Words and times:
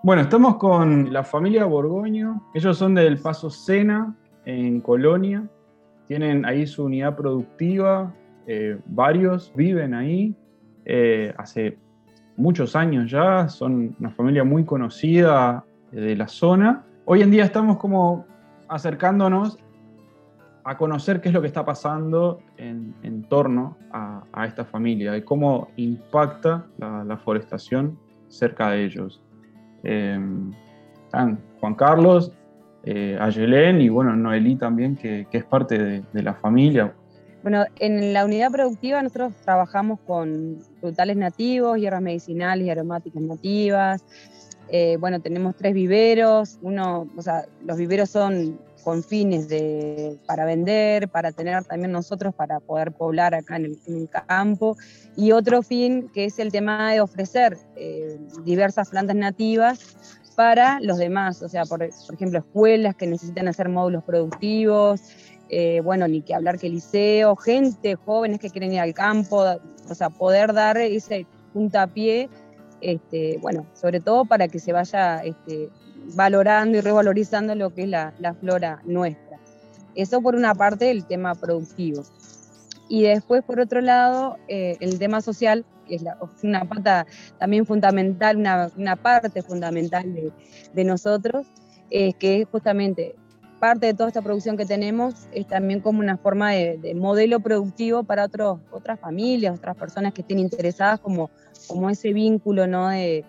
Bueno, 0.00 0.22
estamos 0.22 0.58
con 0.58 1.12
la 1.12 1.24
familia 1.24 1.64
Borgoño. 1.64 2.40
Ellos 2.54 2.78
son 2.78 2.94
del 2.94 3.18
Paso 3.18 3.50
Sena, 3.50 4.14
en 4.44 4.80
Colonia. 4.80 5.48
Tienen 6.06 6.46
ahí 6.46 6.68
su 6.68 6.84
unidad 6.84 7.16
productiva. 7.16 8.14
Eh, 8.46 8.78
varios 8.86 9.52
viven 9.56 9.94
ahí 9.94 10.36
eh, 10.84 11.34
hace 11.36 11.78
muchos 12.36 12.76
años 12.76 13.10
ya. 13.10 13.48
Son 13.48 13.96
una 13.98 14.10
familia 14.10 14.44
muy 14.44 14.64
conocida 14.64 15.64
de 15.90 16.14
la 16.14 16.28
zona. 16.28 16.84
Hoy 17.04 17.22
en 17.22 17.32
día 17.32 17.44
estamos 17.44 17.78
como 17.78 18.24
acercándonos 18.68 19.58
a 20.62 20.76
conocer 20.76 21.20
qué 21.20 21.28
es 21.28 21.34
lo 21.34 21.40
que 21.40 21.48
está 21.48 21.64
pasando 21.64 22.40
en, 22.56 23.24
torno 23.28 23.76
a, 23.90 24.46
esta 24.46 24.64
familia 24.64 25.16
y 25.16 25.22
cómo 25.22 25.68
impacta 25.76 26.66
la, 26.78 27.16
forestación 27.16 27.98
cerca 28.28 28.70
de 28.70 28.84
ellos. 28.84 29.22
Em, 29.82 30.52
están 31.04 31.38
Juan 31.60 31.74
Carlos, 31.74 32.32
eh, 32.84 33.18
Ayelén 33.20 33.80
y 33.80 33.88
bueno, 33.88 34.14
Noelí 34.16 34.56
también, 34.56 34.96
que, 34.96 35.26
es 35.30 35.44
parte 35.44 36.02
de, 36.12 36.22
la 36.22 36.34
familia. 36.34 36.94
Bueno, 37.42 37.64
en 37.78 38.12
la 38.12 38.24
unidad 38.24 38.50
productiva 38.50 39.02
nosotros 39.02 39.32
trabajamos 39.44 40.00
con 40.06 40.58
frutales 40.80 41.16
nativos, 41.16 41.78
hierbas 41.78 42.02
medicinales 42.02 42.66
y 42.66 42.70
aromáticas 42.70 43.22
nativas. 43.22 44.04
Eh, 44.70 44.96
bueno, 45.00 45.20
tenemos 45.20 45.56
tres 45.56 45.72
viveros. 45.72 46.58
Uno, 46.62 47.08
o 47.16 47.22
sea, 47.22 47.44
los 47.64 47.78
viveros 47.78 48.10
son 48.10 48.58
con 48.88 49.04
fines 49.04 49.50
de, 49.50 50.16
para 50.24 50.46
vender, 50.46 51.10
para 51.10 51.30
tener 51.30 51.62
también 51.64 51.92
nosotros 51.92 52.34
para 52.34 52.58
poder 52.58 52.90
poblar 52.92 53.34
acá 53.34 53.56
en 53.56 53.76
el, 53.86 54.08
campo, 54.08 54.78
y 55.14 55.32
otro 55.32 55.60
fin 55.60 56.08
que 56.14 56.24
es 56.24 56.38
el 56.38 56.50
tema 56.50 56.90
de 56.94 57.02
ofrecer 57.02 57.58
eh, 57.76 58.18
diversas 58.46 58.88
plantas 58.88 59.14
nativas 59.14 59.94
para 60.36 60.80
los 60.80 60.96
demás, 60.96 61.42
o 61.42 61.50
sea, 61.50 61.66
por, 61.66 61.82
ejemplo, 61.82 62.38
escuelas 62.38 62.96
que 62.96 63.06
necesitan 63.06 63.46
hacer 63.48 63.68
módulos 63.68 64.04
productivos, 64.04 65.02
eh, 65.50 65.82
bueno, 65.84 66.08
ni 66.08 66.22
que 66.22 66.34
hablar 66.34 66.58
que 66.58 66.70
liceo, 66.70 67.36
gente, 67.36 67.94
jóvenes 67.94 68.38
que 68.38 68.48
quieren 68.48 68.72
ir 68.72 68.80
al 68.80 68.94
campo, 68.94 69.44
o 69.86 69.94
sea, 69.94 70.08
poder 70.08 70.54
dar 70.54 70.78
ese 70.78 71.26
puntapié, 71.52 72.30
este, 72.80 73.36
bueno, 73.42 73.66
sobre 73.74 74.00
todo 74.00 74.24
para 74.24 74.48
que 74.48 74.58
se 74.58 74.72
vaya 74.72 75.18
este, 75.18 75.68
valorando 76.14 76.78
y 76.78 76.80
revalorizando 76.80 77.54
lo 77.54 77.70
que 77.70 77.84
es 77.84 77.88
la, 77.88 78.12
flora 78.40 78.80
nuestra. 78.84 79.38
Eso 79.94 80.20
por 80.20 80.34
una 80.34 80.54
parte 80.54 80.90
el 80.90 81.04
tema 81.04 81.34
productivo. 81.34 82.02
Y 82.88 83.02
después, 83.02 83.42
por 83.42 83.60
otro 83.60 83.80
lado, 83.80 84.36
eh, 84.48 84.76
el 84.80 84.98
tema 84.98 85.20
social, 85.20 85.64
que 85.86 85.96
es 85.96 86.04
una 86.42 86.64
pata 86.64 87.06
también 87.38 87.66
fundamental, 87.66 88.36
una, 88.36 88.96
parte 88.96 89.42
fundamental 89.42 90.32
de, 90.72 90.84
nosotros, 90.84 91.46
es 91.90 92.14
que 92.14 92.46
justamente 92.50 93.14
parte 93.58 93.86
de 93.86 93.94
toda 93.94 94.08
esta 94.08 94.22
producción 94.22 94.56
que 94.56 94.64
tenemos 94.64 95.28
es 95.32 95.46
también 95.46 95.80
como 95.80 95.98
una 95.98 96.16
forma 96.16 96.52
de, 96.52 96.94
modelo 96.94 97.40
productivo 97.40 98.04
para 98.04 98.24
otros, 98.24 98.60
otras 98.70 99.00
familias, 99.00 99.58
otras 99.58 99.76
personas 99.76 100.12
que 100.12 100.22
estén 100.22 100.38
interesadas 100.38 101.00
como, 101.00 101.30
como 101.66 101.90
ese 101.90 102.12
vínculo 102.12 102.66
¿no? 102.66 102.88
de, 102.88 103.24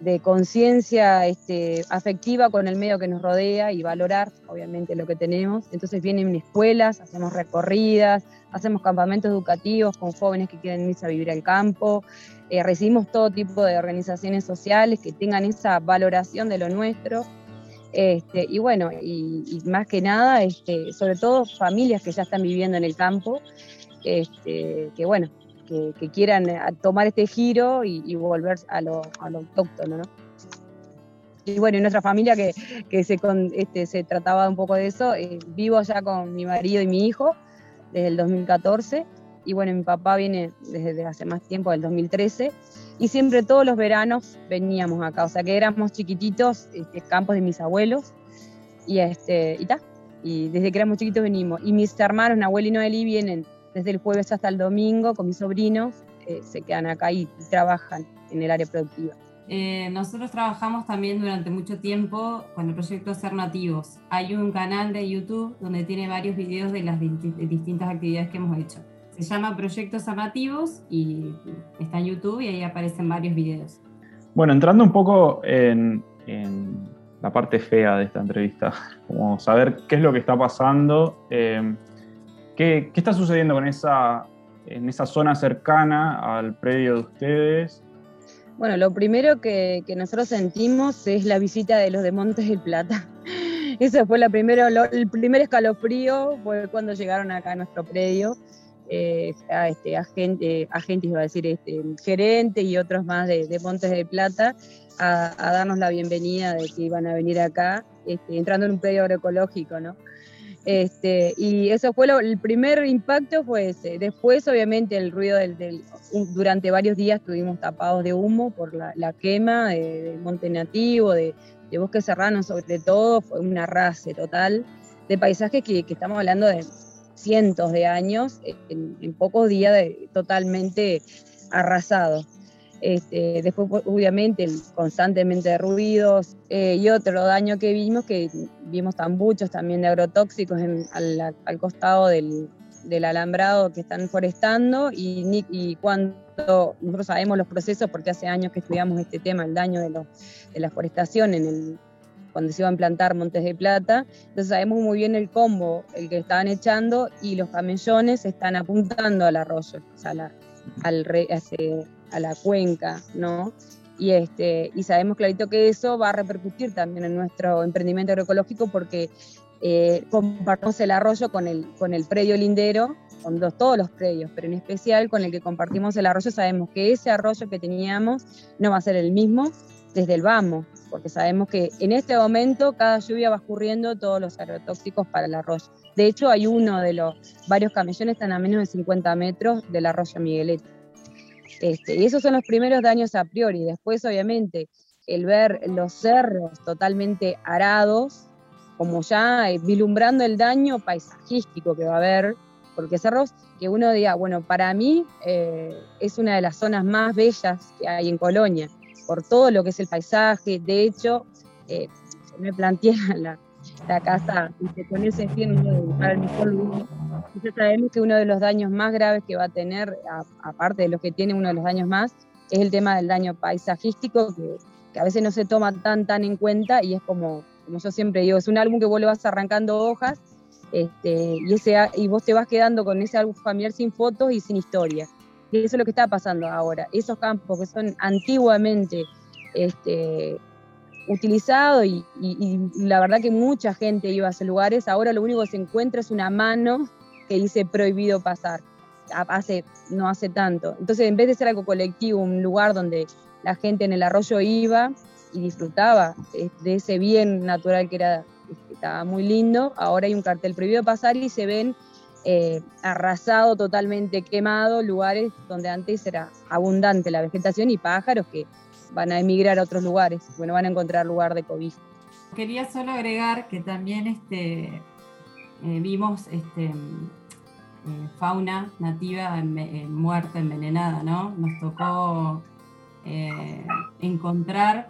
de 0.00 0.20
conciencia 0.20 1.26
este, 1.26 1.84
afectiva 1.90 2.50
con 2.50 2.66
el 2.68 2.76
medio 2.76 2.98
que 2.98 3.08
nos 3.08 3.22
rodea 3.22 3.72
y 3.72 3.82
valorar, 3.82 4.32
obviamente, 4.48 4.96
lo 4.96 5.06
que 5.06 5.16
tenemos. 5.16 5.64
Entonces 5.72 6.02
vienen 6.02 6.34
escuelas, 6.34 7.00
hacemos 7.00 7.32
recorridas, 7.32 8.24
hacemos 8.50 8.82
campamentos 8.82 9.30
educativos 9.30 9.96
con 9.96 10.12
jóvenes 10.12 10.48
que 10.48 10.58
quieren 10.58 10.88
irse 10.88 11.06
a 11.06 11.08
vivir 11.08 11.30
al 11.30 11.42
campo, 11.42 12.04
eh, 12.50 12.62
recibimos 12.62 13.10
todo 13.10 13.30
tipo 13.30 13.64
de 13.64 13.78
organizaciones 13.78 14.44
sociales 14.44 15.00
que 15.00 15.12
tengan 15.12 15.44
esa 15.44 15.80
valoración 15.80 16.48
de 16.48 16.58
lo 16.58 16.68
nuestro. 16.68 17.24
Este, 17.92 18.46
y 18.48 18.58
bueno, 18.58 18.90
y, 18.92 19.60
más 19.64 19.86
que 19.86 20.00
nada, 20.00 20.42
este, 20.42 20.92
sobre 20.92 21.16
todo 21.16 21.44
familias 21.44 22.02
que 22.02 22.12
ya 22.12 22.22
están 22.22 22.42
viviendo 22.42 22.76
en 22.76 22.84
el 22.84 22.96
campo, 22.96 23.40
este, 24.04 24.90
que 24.94 25.04
bueno, 25.06 25.30
que, 25.98 26.08
quieran 26.10 26.48
eh, 26.48 26.60
tomar 26.80 27.06
este 27.06 27.26
giro 27.26 27.84
y, 27.84 28.14
volver 28.14 28.58
a 28.68 28.80
lo, 28.80 29.02
autóctono, 29.20 29.98
¿no? 29.98 30.04
Y 31.44 31.58
bueno, 31.58 31.76
en 31.76 31.82
nuestra 31.82 32.00
familia 32.00 32.36
que, 32.36 32.52
se, 33.04 33.18
este, 33.54 33.86
se 33.86 34.04
trataba 34.04 34.48
un 34.48 34.54
poco 34.54 34.74
de 34.74 34.86
eso, 34.86 35.14
eh, 35.14 35.40
vivo 35.48 35.82
ya 35.82 36.00
con 36.00 36.34
mi 36.34 36.46
marido 36.46 36.80
y 36.80 36.86
mi 36.86 37.06
hijo 37.08 37.34
desde 37.92 38.08
el 38.08 38.16
2014 38.16 39.06
y 39.44 39.52
bueno, 39.54 39.74
mi 39.74 39.82
papá 39.82 40.16
viene 40.16 40.52
desde 40.60 41.04
hace 41.04 41.24
más 41.24 41.42
tiempo, 41.42 41.70
del 41.70 41.80
2013, 41.80 42.52
y 42.98 43.08
siempre 43.08 43.42
todos 43.42 43.66
los 43.66 43.76
veranos 43.76 44.38
veníamos 44.48 45.02
acá, 45.02 45.24
o 45.24 45.28
sea 45.28 45.42
que 45.42 45.56
éramos 45.56 45.92
chiquititos, 45.92 46.68
este, 46.72 47.00
campos 47.00 47.34
de 47.34 47.40
mis 47.40 47.60
abuelos, 47.60 48.12
y 48.86 48.98
este, 48.98 49.58
y, 49.58 49.66
y 50.22 50.48
desde 50.48 50.70
que 50.70 50.78
éramos 50.78 50.98
chiquitos 50.98 51.22
venimos, 51.22 51.60
y 51.64 51.72
mis 51.72 51.98
hermanos, 51.98 52.38
Nahuel 52.38 52.66
y 52.66 52.70
Noeli, 52.70 53.04
vienen 53.04 53.46
desde 53.74 53.90
el 53.90 53.98
jueves 53.98 54.32
hasta 54.32 54.48
el 54.48 54.58
domingo 54.58 55.14
con 55.14 55.26
mis 55.26 55.38
sobrinos, 55.38 56.04
eh, 56.26 56.40
se 56.42 56.62
quedan 56.62 56.86
acá 56.86 57.10
y, 57.12 57.28
trabajan 57.50 58.06
en 58.30 58.42
el 58.42 58.50
área 58.50 58.66
productiva. 58.66 59.14
Eh, 59.48 59.90
nosotros 59.90 60.30
trabajamos 60.30 60.86
también 60.86 61.20
durante 61.20 61.50
mucho 61.50 61.78
tiempo 61.78 62.44
con 62.54 62.68
el 62.68 62.74
proyecto 62.74 63.12
Ser 63.12 63.32
Nativos. 63.32 63.98
Hay 64.08 64.34
un 64.34 64.52
canal 64.52 64.92
de 64.92 65.08
YouTube 65.08 65.56
donde 65.60 65.84
tiene 65.84 66.08
varios 66.08 66.36
videos 66.36 66.72
de 66.72 66.82
las 66.82 67.00
distintas 67.00 67.90
actividades 67.90 68.30
que 68.30 68.36
hemos 68.36 68.56
hecho. 68.58 68.78
Se 69.10 69.22
llama 69.22 69.56
Proyecto 69.56 69.98
Ser 69.98 70.16
Nativos 70.16 70.82
y 70.88 71.34
está 71.80 71.98
en 71.98 72.06
YouTube 72.06 72.40
y 72.40 72.48
ahí 72.48 72.62
aparecen 72.62 73.08
varios 73.08 73.34
videos. 73.34 73.80
Bueno, 74.34 74.54
entrando 74.54 74.84
un 74.84 74.92
poco 74.92 75.42
en, 75.44 76.02
la 77.20 77.30
parte 77.30 77.58
fea 77.58 77.98
de 77.98 78.04
esta 78.04 78.20
entrevista, 78.20 78.72
como 79.06 79.38
saber 79.38 79.76
qué 79.88 79.96
es 79.96 80.00
lo 80.00 80.12
que 80.12 80.20
está 80.20 80.36
pasando. 80.36 81.26
Eh, 81.30 81.74
¿Qué, 82.62 82.92
está 82.94 83.12
sucediendo 83.12 83.54
con 83.54 83.66
esa, 83.66 84.24
en 84.66 84.88
esa 84.88 85.04
zona 85.04 85.34
cercana 85.34 86.38
al 86.38 86.54
predio 86.54 86.94
de 86.94 87.00
ustedes? 87.00 87.82
Bueno, 88.56 88.76
lo 88.76 88.94
primero 88.94 89.40
que, 89.40 89.82
nosotros 89.96 90.28
sentimos 90.28 91.08
es 91.08 91.24
la 91.24 91.40
visita 91.40 91.76
de 91.78 91.90
los 91.90 92.04
de 92.04 92.12
Montes 92.12 92.48
del 92.48 92.60
Plata. 92.60 93.08
Ese 93.80 94.06
fue 94.06 94.20
el 94.24 94.30
primer 95.10 95.40
escalofrío, 95.42 96.38
fue 96.44 96.68
cuando 96.68 96.92
llegaron 96.92 97.32
acá 97.32 97.50
a 97.50 97.56
nuestro 97.56 97.82
predio. 97.82 98.36
Eh, 98.88 99.32
a 99.48 99.68
este, 99.68 99.96
agente, 99.96 100.68
agentes, 100.70 101.10
iba 101.10 101.20
a 101.20 101.22
decir, 101.22 101.46
este, 101.46 102.62
y 102.62 102.76
otros 102.76 103.04
más 103.04 103.26
de, 103.26 103.58
Montes 103.60 103.90
del 103.90 104.06
Plata, 104.06 104.54
a, 105.00 105.34
darnos 105.36 105.78
la 105.78 105.88
bienvenida 105.88 106.54
de 106.54 106.68
que 106.68 106.82
iban 106.82 107.08
a 107.08 107.14
venir 107.14 107.40
acá, 107.40 107.84
este, 108.06 108.36
entrando 108.36 108.66
en 108.66 108.72
un 108.72 108.78
predio 108.78 109.02
agroecológico, 109.02 109.80
¿no? 109.80 109.96
Este, 110.64 111.34
y 111.36 111.70
eso 111.70 111.92
fue 111.92 112.06
el 112.06 112.38
primer 112.38 112.84
impacto 112.86 113.42
fue 113.42 113.70
ese. 113.70 113.98
Después, 113.98 114.46
obviamente, 114.46 114.96
el 114.96 115.10
ruido 115.10 115.38
del, 115.38 115.82
durante 116.34 116.70
varios 116.70 116.96
días 116.96 117.18
estuvimos 117.18 117.60
tapados 117.60 118.04
de 118.04 118.14
humo 118.14 118.50
por 118.50 118.72
la, 118.74 119.12
quema 119.12 119.70
del 119.70 120.20
monte 120.20 120.48
nativo, 120.50 121.12
de, 121.12 121.34
bosque 121.78 122.02
serrano 122.02 122.42
sobre 122.42 122.78
todo, 122.78 123.22
fue 123.22 123.40
un 123.40 123.56
arrase 123.58 124.14
total 124.14 124.64
de 125.08 125.18
paisajes 125.18 125.64
que, 125.64 125.84
estamos 125.88 126.18
hablando 126.18 126.46
de 126.46 126.64
cientos 127.14 127.72
de 127.72 127.86
años, 127.86 128.40
en, 128.68 129.14
pocos 129.14 129.48
días 129.48 129.74
de, 129.74 130.08
totalmente 130.12 131.02
arrasados. 131.50 132.26
Este, 132.82 133.42
después, 133.42 133.68
obviamente, 133.86 134.44
constantemente 134.74 135.56
ruidos 135.56 136.36
eh, 136.48 136.74
y 136.74 136.90
otro 136.90 137.24
daño 137.24 137.56
que 137.56 137.72
vimos, 137.72 138.04
que 138.04 138.28
vimos 138.64 138.96
tambuchos 138.96 139.52
también 139.52 139.82
de 139.82 139.86
agrotóxicos 139.86 140.60
al, 140.92 141.58
costado 141.60 142.08
del, 142.08 142.48
alambrado 143.04 143.72
que 143.72 143.82
están 143.82 144.08
forestando 144.08 144.90
y, 144.92 145.78
cuando 145.80 146.16
nosotros 146.80 147.06
sabemos 147.06 147.38
los 147.38 147.46
procesos, 147.46 147.88
porque 147.88 148.10
hace 148.10 148.26
años 148.26 148.50
que 148.50 148.58
estudiamos 148.58 148.98
este 148.98 149.20
tema, 149.20 149.44
el 149.44 149.54
daño 149.54 149.80
de, 149.80 149.88
de 149.88 150.60
la 150.60 150.68
forestación 150.68 151.34
en 151.34 151.46
el, 151.46 151.78
cuando 152.32 152.52
se 152.52 152.62
iban 152.62 152.74
a 152.74 152.76
plantar 152.76 153.14
Montes 153.14 153.44
de 153.44 153.54
Plata, 153.54 154.06
entonces 154.22 154.48
sabemos 154.48 154.80
muy 154.80 154.98
bien 154.98 155.14
el 155.14 155.30
combo, 155.30 155.84
el 155.94 156.08
que 156.08 156.18
estaban 156.18 156.48
echando 156.48 157.08
y 157.20 157.36
los 157.36 157.48
camellones 157.50 158.24
están 158.24 158.56
apuntando 158.56 159.24
al 159.24 159.36
arroyo, 159.36 159.80
al, 160.82 161.04
re, 161.04 161.28
a 161.30 161.40
la 162.20 162.34
cuenca, 162.34 163.02
¿no? 163.14 163.52
Y, 163.98 164.12
este, 164.12 164.70
y 164.74 164.82
sabemos 164.82 165.16
clarito 165.16 165.48
que 165.48 165.68
eso 165.68 165.98
va 165.98 166.10
a 166.10 166.12
repercutir 166.12 166.74
también 166.74 167.04
en 167.04 167.14
nuestro 167.14 167.62
emprendimiento 167.62 168.12
agroecológico 168.12 168.66
porque 168.66 169.10
eh, 169.60 170.04
compartimos 170.10 170.80
el 170.80 170.90
arroyo 170.90 171.30
con 171.30 171.46
el, 171.46 171.66
con 171.78 171.94
el 171.94 172.04
predio 172.04 172.36
lindero, 172.36 172.96
con 173.22 173.38
todos 173.38 173.78
los 173.78 173.90
predios, 173.90 174.30
pero 174.34 174.48
en 174.48 174.54
especial 174.54 175.08
con 175.08 175.22
el 175.22 175.30
que 175.30 175.40
compartimos 175.40 175.96
el 175.96 176.06
arroyo, 176.06 176.32
sabemos 176.32 176.70
que 176.70 176.92
ese 176.92 177.10
arroyo 177.10 177.48
que 177.48 177.60
teníamos 177.60 178.24
no 178.58 178.70
va 178.70 178.78
a 178.78 178.80
ser 178.80 178.96
el 178.96 179.12
mismo 179.12 179.52
desde 179.94 180.14
el 180.14 180.22
vamos, 180.22 180.66
porque 180.90 181.08
sabemos 181.08 181.48
que 181.48 181.70
en 181.78 181.92
este 181.92 182.16
momento 182.16 182.72
cada 182.72 182.98
lluvia 182.98 183.30
va 183.30 183.36
escurriendo 183.36 183.96
todos 183.96 184.20
los 184.20 184.38
agrotóxicos 184.40 185.06
para 185.06 185.26
el 185.26 185.34
arroyo. 185.34 185.66
De 185.96 186.06
hecho, 186.06 186.28
hay 186.28 186.46
uno 186.46 186.80
de 186.80 186.94
los 186.94 187.14
varios 187.46 187.72
camellones 187.72 188.14
están 188.14 188.32
a 188.32 188.38
menos 188.38 188.60
de 188.60 188.66
50 188.66 189.14
metros 189.16 189.70
del 189.70 189.86
arroyo 189.86 190.18
Miguelete. 190.18 190.81
Este, 191.62 191.94
y 191.94 192.04
esos 192.04 192.22
son 192.22 192.34
los 192.34 192.44
primeros 192.44 192.82
daños 192.82 193.14
a 193.14 193.24
priori. 193.24 193.62
Después, 193.62 194.04
obviamente, 194.04 194.68
el 195.06 195.24
ver 195.24 195.60
los 195.68 195.92
cerros 195.92 196.58
totalmente 196.64 197.38
arados, 197.44 198.26
como 198.76 199.00
ya 199.02 199.48
eh, 199.48 199.60
vilumbrando 199.62 200.24
el 200.24 200.36
daño 200.36 200.80
paisajístico 200.80 201.76
que 201.76 201.84
va 201.84 201.94
a 201.94 201.98
haber, 201.98 202.34
porque 202.74 202.98
cerros 202.98 203.32
que 203.60 203.68
uno 203.68 203.92
diga, 203.92 204.16
bueno, 204.16 204.42
para 204.42 204.74
mí 204.74 205.06
eh, 205.24 205.72
es 206.00 206.18
una 206.18 206.34
de 206.34 206.40
las 206.40 206.56
zonas 206.56 206.84
más 206.84 207.14
bellas 207.14 207.72
que 207.78 207.86
hay 207.86 208.08
en 208.08 208.18
Colonia, 208.18 208.68
por 209.06 209.22
todo 209.22 209.52
lo 209.52 209.62
que 209.62 209.70
es 209.70 209.78
el 209.78 209.86
paisaje, 209.86 210.58
de 210.58 210.82
hecho, 210.82 211.26
eh, 211.68 211.88
me 212.38 212.52
planteé 212.52 212.94
la, 213.16 213.38
casa 214.02 214.50
y 214.60 214.66
se 214.74 214.84
pone 214.86 215.06
ese 215.08 215.28
de 215.28 215.80
buscar 215.80 216.10
el 216.12 216.18
mejor 216.18 216.46
lugar. 216.48 217.01
Ya 217.42 217.52
sabemos 217.52 217.90
que 217.92 218.00
uno 218.00 218.16
de 218.16 218.24
los 218.24 218.40
daños 218.40 218.70
más 218.70 218.92
graves 218.92 219.22
que 219.26 219.36
va 219.36 219.44
a 219.44 219.48
tener, 219.48 219.98
aparte 220.42 220.82
de 220.82 220.88
los 220.88 221.00
que 221.00 221.12
tiene 221.12 221.34
uno 221.34 221.48
de 221.48 221.54
los 221.54 221.64
daños 221.64 221.88
más, 221.88 222.12
es 222.50 222.60
el 222.60 222.70
tema 222.70 222.96
del 222.96 223.06
daño 223.06 223.34
paisajístico, 223.34 224.34
que, 224.34 224.58
a 225.00 225.04
veces 225.04 225.22
no 225.22 225.30
se 225.30 225.44
toma 225.44 225.72
tan, 225.72 226.06
tan 226.06 226.22
en 226.22 226.36
cuenta 226.36 226.84
y 226.84 226.94
es 226.94 227.02
como, 227.02 227.44
como 227.64 227.78
yo 227.78 227.90
siempre 227.90 228.20
digo, 228.22 228.36
es 228.36 228.46
un 228.46 228.58
álbum 228.58 228.78
que 228.78 228.86
vos 228.86 229.00
le 229.00 229.06
vas 229.06 229.24
arrancando 229.24 229.78
hojas 229.78 230.20
este, 230.72 231.38
y, 231.46 231.52
ese, 231.52 231.76
y 231.96 232.08
vos 232.08 232.22
te 232.24 232.34
vas 232.34 232.46
quedando 232.46 232.84
con 232.84 233.00
ese 233.00 233.18
álbum 233.18 233.34
familiar 233.34 233.72
sin 233.72 233.92
fotos 233.92 234.32
y 234.32 234.40
sin 234.40 234.56
historia. 234.56 235.08
Y 235.50 235.58
eso 235.58 235.76
es 235.76 235.78
lo 235.78 235.84
que 235.84 235.90
está 235.90 236.08
pasando 236.08 236.46
ahora. 236.48 236.88
Esos 236.92 237.18
campos 237.18 237.60
que 237.60 237.66
son 237.66 237.94
antiguamente 237.98 239.04
este, 239.54 240.38
utilizado 241.08 241.84
y, 241.84 242.04
la 242.76 243.00
verdad 243.00 243.20
que 243.20 243.30
mucha 243.30 243.74
gente 243.74 244.10
iba 244.10 244.28
a 244.28 244.30
esos 244.30 244.46
lugares. 244.46 244.88
Ahora 244.88 245.12
lo 245.12 245.22
único 245.22 245.42
que 245.42 245.48
se 245.48 245.56
encuentra 245.58 246.00
es 246.00 246.10
una 246.10 246.30
mano 246.30 246.88
que 247.32 247.38
dice 247.38 247.64
prohibido 247.64 248.20
pasar. 248.20 248.60
Hace, 249.14 249.64
no 249.88 250.06
hace 250.06 250.28
tanto. 250.28 250.76
Entonces, 250.78 251.08
en 251.08 251.16
vez 251.16 251.28
de 251.28 251.34
ser 251.34 251.48
algo 251.48 251.64
colectivo, 251.64 252.20
un 252.20 252.42
lugar 252.42 252.74
donde 252.74 253.06
la 253.42 253.54
gente 253.54 253.86
en 253.86 253.94
el 253.94 254.02
arroyo 254.02 254.40
iba 254.40 254.92
y 255.32 255.40
disfrutaba 255.40 256.14
eh, 256.34 256.50
de 256.60 256.74
ese 256.74 256.98
bien 256.98 257.46
natural 257.46 257.88
que 257.88 257.96
era 257.96 258.24
estaba 258.70 259.04
muy 259.04 259.22
lindo, 259.22 259.72
ahora 259.76 260.08
hay 260.08 260.14
un 260.14 260.20
cartel 260.20 260.54
prohibido 260.54 260.82
pasar 260.82 261.16
y 261.16 261.30
se 261.30 261.46
ven 261.46 261.74
eh, 262.26 262.60
arrasado, 262.82 263.56
totalmente 263.56 264.20
quemado, 264.20 264.82
lugares 264.82 265.32
donde 265.48 265.70
antes 265.70 266.06
era 266.06 266.30
abundante 266.50 267.10
la 267.10 267.22
vegetación 267.22 267.70
y 267.70 267.78
pájaros 267.78 268.26
que 268.26 268.46
van 268.92 269.10
a 269.10 269.20
emigrar 269.20 269.58
a 269.58 269.62
otros 269.62 269.82
lugares, 269.82 270.22
bueno, 270.36 270.52
van 270.52 270.66
a 270.66 270.68
encontrar 270.68 271.06
lugar 271.06 271.32
de 271.32 271.44
COVID. 271.44 271.72
Quería 272.36 272.70
solo 272.70 272.92
agregar 272.92 273.48
que 273.48 273.60
también 273.60 274.06
este, 274.06 274.82
eh, 275.64 275.80
vimos 275.80 276.26
este, 276.30 276.72
eh, 277.86 278.08
fauna 278.18 278.70
nativa 278.78 279.38
en, 279.38 279.94
muerta, 279.94 280.38
envenenada, 280.38 281.02
¿no? 281.02 281.34
Nos 281.36 281.58
tocó 281.60 282.42
eh, 283.04 283.66
encontrar, 284.00 284.88